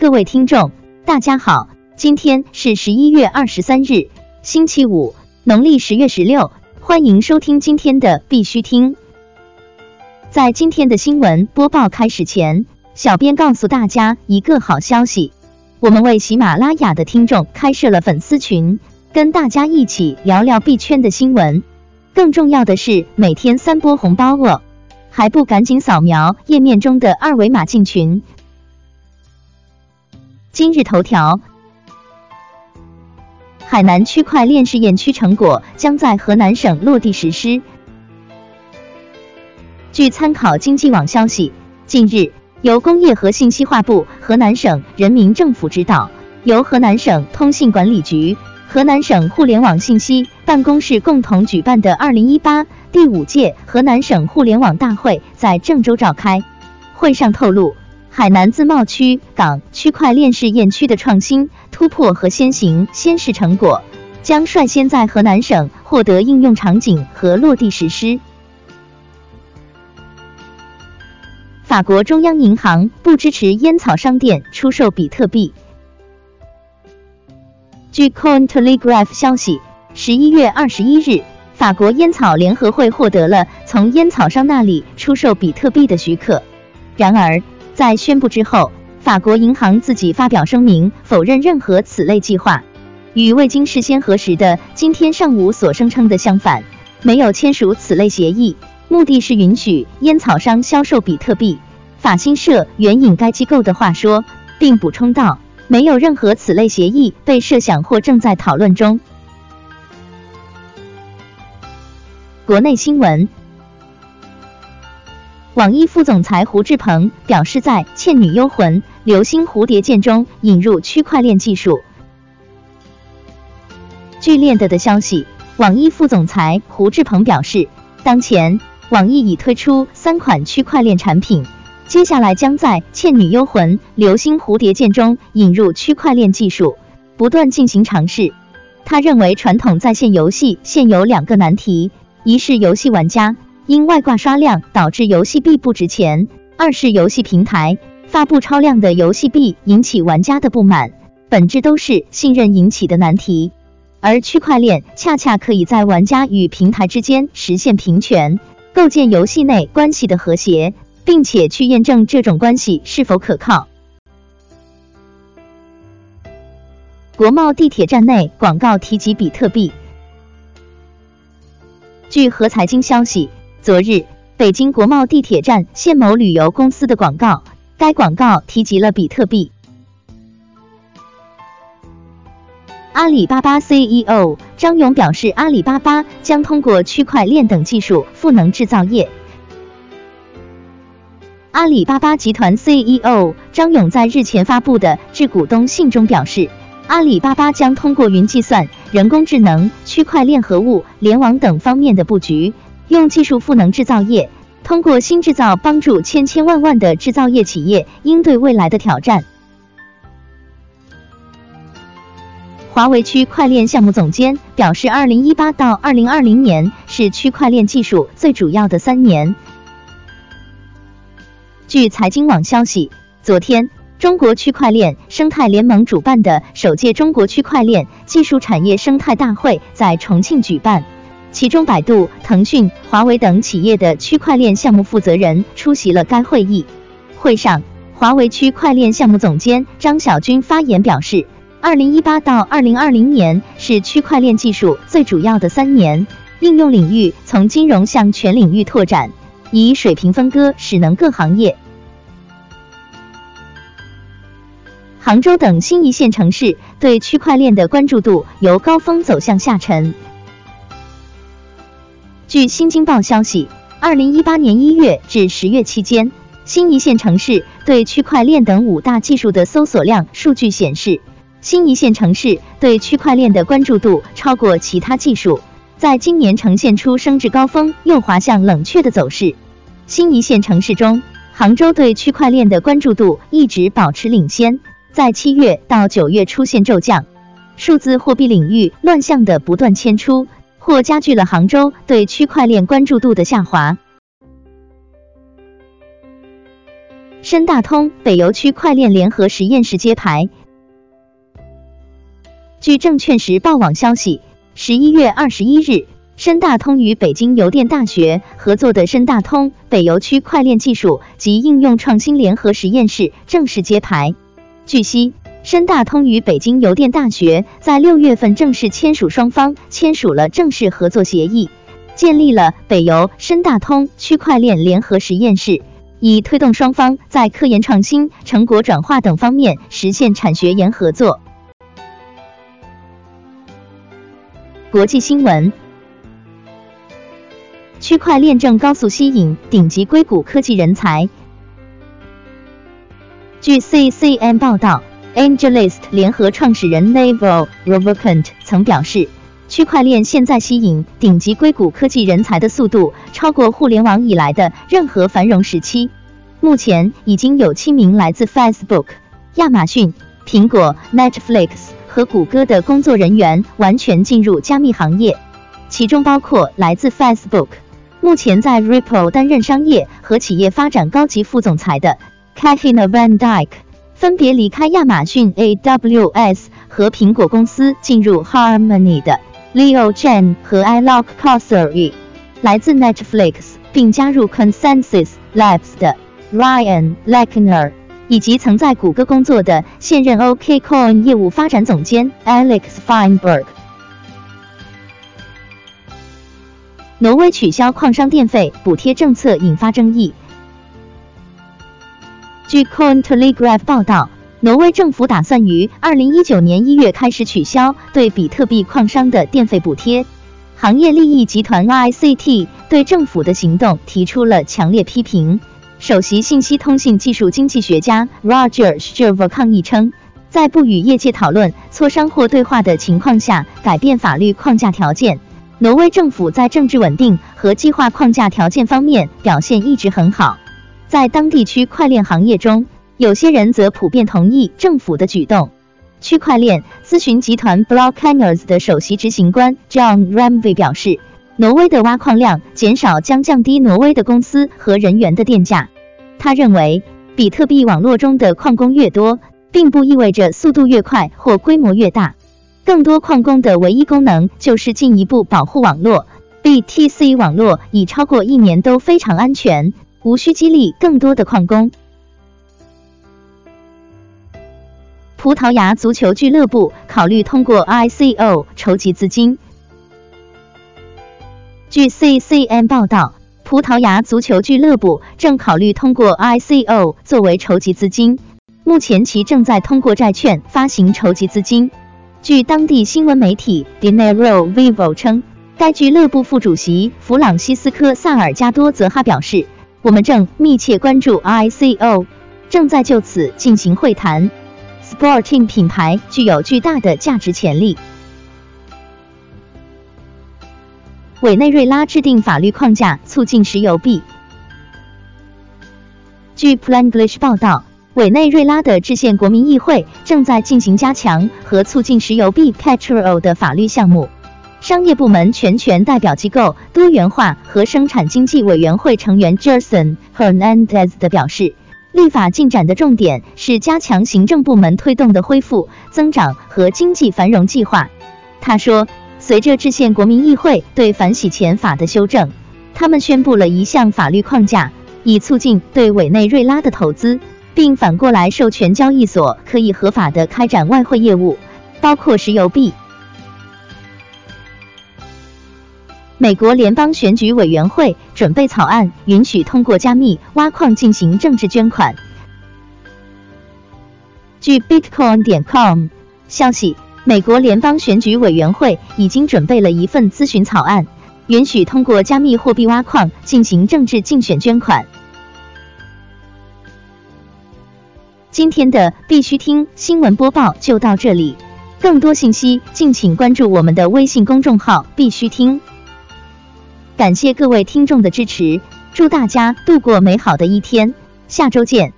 [0.00, 0.70] 各位听众，
[1.04, 4.06] 大家好，今天是十一月二十三日，
[4.42, 8.94] 星期五，农历十月十六，欢迎收听今天的必须听。
[10.30, 12.64] 在今天的新闻播报开始前，
[12.94, 15.32] 小编告诉大家一个好消息，
[15.80, 18.78] 我们为喜马拉雅的听众开设了粉丝群，
[19.12, 21.64] 跟大家一起聊聊币圈的新闻。
[22.14, 24.62] 更重要的是，每天三波红包哦！
[25.10, 28.22] 还不赶紧扫描页面中的二维码进群。
[30.58, 31.38] 今日头条：
[33.64, 37.62] 海南区块链试验区成果将在河南省落地实施。
[39.92, 41.52] 据参考经济网消息，
[41.86, 46.10] 近日由工业和信息化部、河南省人民政府指导，
[46.42, 48.36] 由河南省通信管理局、
[48.66, 56.42] 河南省互联网信息办公室共同举办的二零一八第五届河南省互联网大会在郑州召开。
[56.94, 57.76] 会上透露，
[58.18, 63.80] 海南自贸区港区块链试验区的创新突破和先行先试成果，
[64.24, 68.18] 将率先在河南省获得应用场景和落地实施。
[71.62, 75.54] 法国中央银行不支持烟草商店出售比特币。
[77.92, 79.60] 据 Cointelegraph 消息，
[79.94, 81.22] 十一月二十一日，
[81.54, 86.42] 法国烟草联合会获得了从烟草商那里出售比特币的许可。
[86.96, 87.40] 然而，
[87.78, 92.64] 在宣布之后，法国银行自己发表声明，否认任何此类计划，
[93.14, 96.64] 与未经事先核实的今天上午所声称的相反，
[97.04, 98.56] 没有签署此类协议。
[98.88, 101.56] 目的是允许烟草商销售比特币。
[101.98, 104.24] 法新社援引该机构的话说，
[104.58, 108.98] 并补充道，没有任何此类协议被设想或正在讨论中。
[112.44, 113.28] 国内新闻，
[115.58, 121.80] 网易副总裁胡志鹏表示，在《倩女幽魂》《流星蝴蝶剑》中引入区块链技术。
[124.20, 127.66] 据链的的消息，网易副总裁胡志鹏表示，
[128.04, 128.60] 当前。
[128.90, 131.44] 网易已推出三款区块链产品，
[131.88, 136.76] 接下来将在《倩女幽魂》《流星蝴蝶剑》中引入区块链技术，
[137.16, 138.32] 不断进行尝试。
[138.84, 141.90] 他认为，传统在线游戏现有两个难题：
[142.22, 143.36] 一是游戏玩家
[143.68, 150.92] 因外挂刷量导致游戏币不值钱；二是游戏平台发布超量的游戏币引起玩家的不满，
[151.28, 153.52] 本质都是信任引起的难题。
[154.00, 158.40] 而区块链恰恰可以在玩家与平台之间实现平权。
[158.72, 160.72] 构建游戏内关系的和谐，
[161.04, 163.68] 并且去验证这种关系是否可靠。
[167.16, 169.72] 国贸地铁站内广告提及比特币。
[172.08, 173.28] 据和财经消息，
[173.68, 174.06] 昨日
[174.38, 177.42] 北京国贸地铁站现某旅游公司的广告，
[177.76, 179.52] 该广告提及了比特币。
[182.94, 189.10] 阿里巴巴 CEO 张勇表示，阿里巴巴将通过区块链等技术赋能制造业。
[191.50, 196.48] 阿里巴巴集团 CEO 张勇在日前发布的致股东信中表示，
[196.86, 202.54] 阿里巴巴将通过云计算、人工智能、区块链和物联网等方面的布局，
[202.88, 204.30] 用技术赋能制造业，
[204.64, 209.24] 通过新制造帮助千千万万的制造业企业应对未来的挑战。
[212.70, 219.34] 华为区块链项目总监表示，二零一八到二零二零年是区块链技术最主要的三年。
[221.66, 222.90] 据财经网消息，
[223.22, 223.68] 昨天，
[223.98, 230.84] 中国区块链生态联盟主办的首届中国区块链技术产业生态大会在重庆举办，
[231.38, 236.66] 其中百度、腾讯、华为等企业的区块链项目负责人出席了该会议。
[237.16, 237.62] 会上，
[237.94, 241.28] 华为区块链项目总监张小军发言表示。
[241.60, 246.08] 二零一八到二零二零年是区块链技术最主要的三年，
[246.40, 249.12] 应用领域从金融向全领域拓展，
[249.52, 251.56] 以水平分割使能各行业。
[254.98, 259.94] 杭州等新一线城市对区块链的关注度由高峰走向下沉。
[262.28, 263.48] 据新京报消息，
[263.80, 266.12] 二零一八年一月至十月期间，
[266.44, 271.00] 新一线城市对区块链等五大技术的搜索量数据显示。
[271.40, 275.40] 新一线城市对区块链的关注度超过其他技术，
[275.78, 279.34] 在今年呈现出升至高峰又滑向冷却的走势。
[279.86, 281.02] 新一线城市中，
[281.32, 284.60] 杭州对区块链的关注度一直保持领先，
[284.92, 287.06] 在七月到九月出现骤降。
[287.56, 290.28] 数字货币领域乱象的不断迁出，
[290.68, 293.78] 或加剧了杭州对区块链关注度的下滑。
[297.22, 300.28] 深大通北邮区块链联合实验室揭牌。
[302.60, 304.20] 据证券时报网消息，
[304.54, 305.86] 十一月二十一日，
[306.18, 314.14] 深大通与北京邮电大学合作的深大通北邮区块链技术及应用创新联合实验室正式揭牌。
[314.66, 315.14] 据悉，
[315.48, 321.48] 深大通与北京邮电大学在六月份正式签署，双方签署了正式合作协议，
[321.94, 325.62] 建立了北邮深大通区块链联合实验室，
[326.00, 331.18] 以推动双方在科研创新、成果转化等方面实现产学研合作。
[334.70, 335.50] 国际新闻：
[337.80, 341.08] 区块链正高速吸引顶级硅谷科技人才。
[343.40, 344.82] 据 CCM 报道
[345.14, 349.08] ，AngelList 联合创始人 Naval Ravikant 曾表示，
[349.48, 355.90] 区块链现在吸引顶级硅谷科技人才的速度超过互联网以来的任何繁荣时期。
[356.40, 358.86] 目前已经有七名来自 Facebook、
[359.34, 359.94] 亚马逊、
[360.26, 361.50] 苹果、Netflix。
[361.90, 365.16] 和谷歌的工作人员完全进入加密行业，
[365.68, 367.48] 其中包括来自 Facebook、
[368.00, 371.96] 目前在 Ripple 担任商业和企业发展高级副总裁的
[372.36, 373.48] Kathina Van Dyke，
[373.98, 379.18] 分别离开亚马逊 AWS 和苹果公司进入 Harmony 的
[379.52, 381.92] Leo Chen 和 Alok Kosary，
[382.40, 383.34] 来自 Netflix
[383.72, 385.96] 并加入 Consensus Labs 的
[386.32, 387.72] Ryan Lechner。
[388.06, 393.44] 以及曾在谷歌工作的现任 OKCoin 业务发展总监 Alex Feinberg。
[396.98, 400.14] 挪威取消矿商电费补贴政策引发争议。
[402.48, 404.08] 据 Cointelegraph 报道，
[404.40, 410.06] 挪威政府打算于二零一九年一月开始取消对比特币矿商的电费补贴。
[410.56, 415.38] 行业利益集团 ICT 对政府的行动提出了强烈批评。
[415.78, 419.92] 首席信息通信技术经济学家 Roger s h e r v e r 抗议称，
[420.30, 425.20] 在不与业界讨论、磋商或对话的情况下改变法律框架条件。
[425.58, 430.38] 挪威政府在政治稳定和计划框架条件方面表现一直很好。
[430.88, 435.50] 在当地区块链行业中，有些人则普遍同意政府的举动。
[436.00, 440.98] 区块链咨询集团 Blockers 的首席执行官 John Ramvey 表示。
[441.40, 445.68] 挪威的挖矿量减少将降低挪威的公司和人员的电价。
[446.18, 446.82] 他认为，
[447.14, 449.20] 比特币网络中的矿工越多，
[449.52, 452.16] 并不意味着速度越快或规模越大。
[452.64, 456.06] 更多矿工的唯一功能就是进一步保护网络。
[456.42, 459.72] BTC 网络已超过一年都非常安全，
[460.02, 461.70] 无需激励更多的矿工。
[465.16, 469.38] 葡萄牙足球俱乐部考虑通过 ICO 筹集资金。
[471.68, 478.18] 据 CCM 报道，葡萄牙足球俱乐部正考虑通过 ICO 作为筹集资金。
[478.64, 481.70] 目前，其正在通过债券发行筹集资金。
[482.22, 485.22] 据当地新闻媒体 Dinero Vivo 称，
[485.56, 489.46] 该俱乐部副主席弗朗西斯科·萨尔加多则哈表示
[489.88, 492.04] ：“我们正密切关注 ICO，
[492.50, 494.30] 正在就此进行会谈。
[494.84, 497.78] Sporting 品牌具有巨大的价值潜力。”
[501.22, 504.02] 委内瑞拉制定法律框架促进石油币。
[506.36, 507.64] 据 Planglish 报道，
[507.94, 514.10] 委内瑞拉的制宪国民议会正在进行加强和促进石油币 Petrol 的法律项目。
[514.68, 521.54] 商业部门全权代表机构多元化和生产经济委员会成员 Jason Hernandez 的表示，
[521.92, 527.88] 立法进展的重点是加强行政部门推动的恢复、增长和经济繁荣计划。
[528.42, 528.86] 他说。
[529.18, 532.30] 随着制宪国民议会对反洗钱法的修正，
[532.74, 534.70] 他们宣布了一项法律框架，
[535.02, 537.18] 以促进对委内瑞拉的投资，
[537.54, 541.38] 并反过来授权交易所可以合法的开展外汇业务，
[541.80, 542.74] 包括石油币。
[546.18, 551.94] 美国联邦选举委员会准备草案，允许通过加密挖矿进行政治捐款。
[554.40, 555.86] 据 Bitcoin 点 com
[556.28, 556.76] 消息。
[557.04, 560.86] 美国联邦选举委员会已经准备了一份咨询草案，
[561.28, 564.84] 允许通过加密货币挖矿进行政治竞选捐款。
[568.30, 571.34] 今天的必须听新闻播报就到这里，
[571.80, 575.62] 更多信息敬请关注我们的微信公众号“必须听”。
[576.98, 578.60] 感谢各位听众的支持，
[578.92, 580.92] 祝大家度过美好的一天，
[581.28, 581.97] 下周见。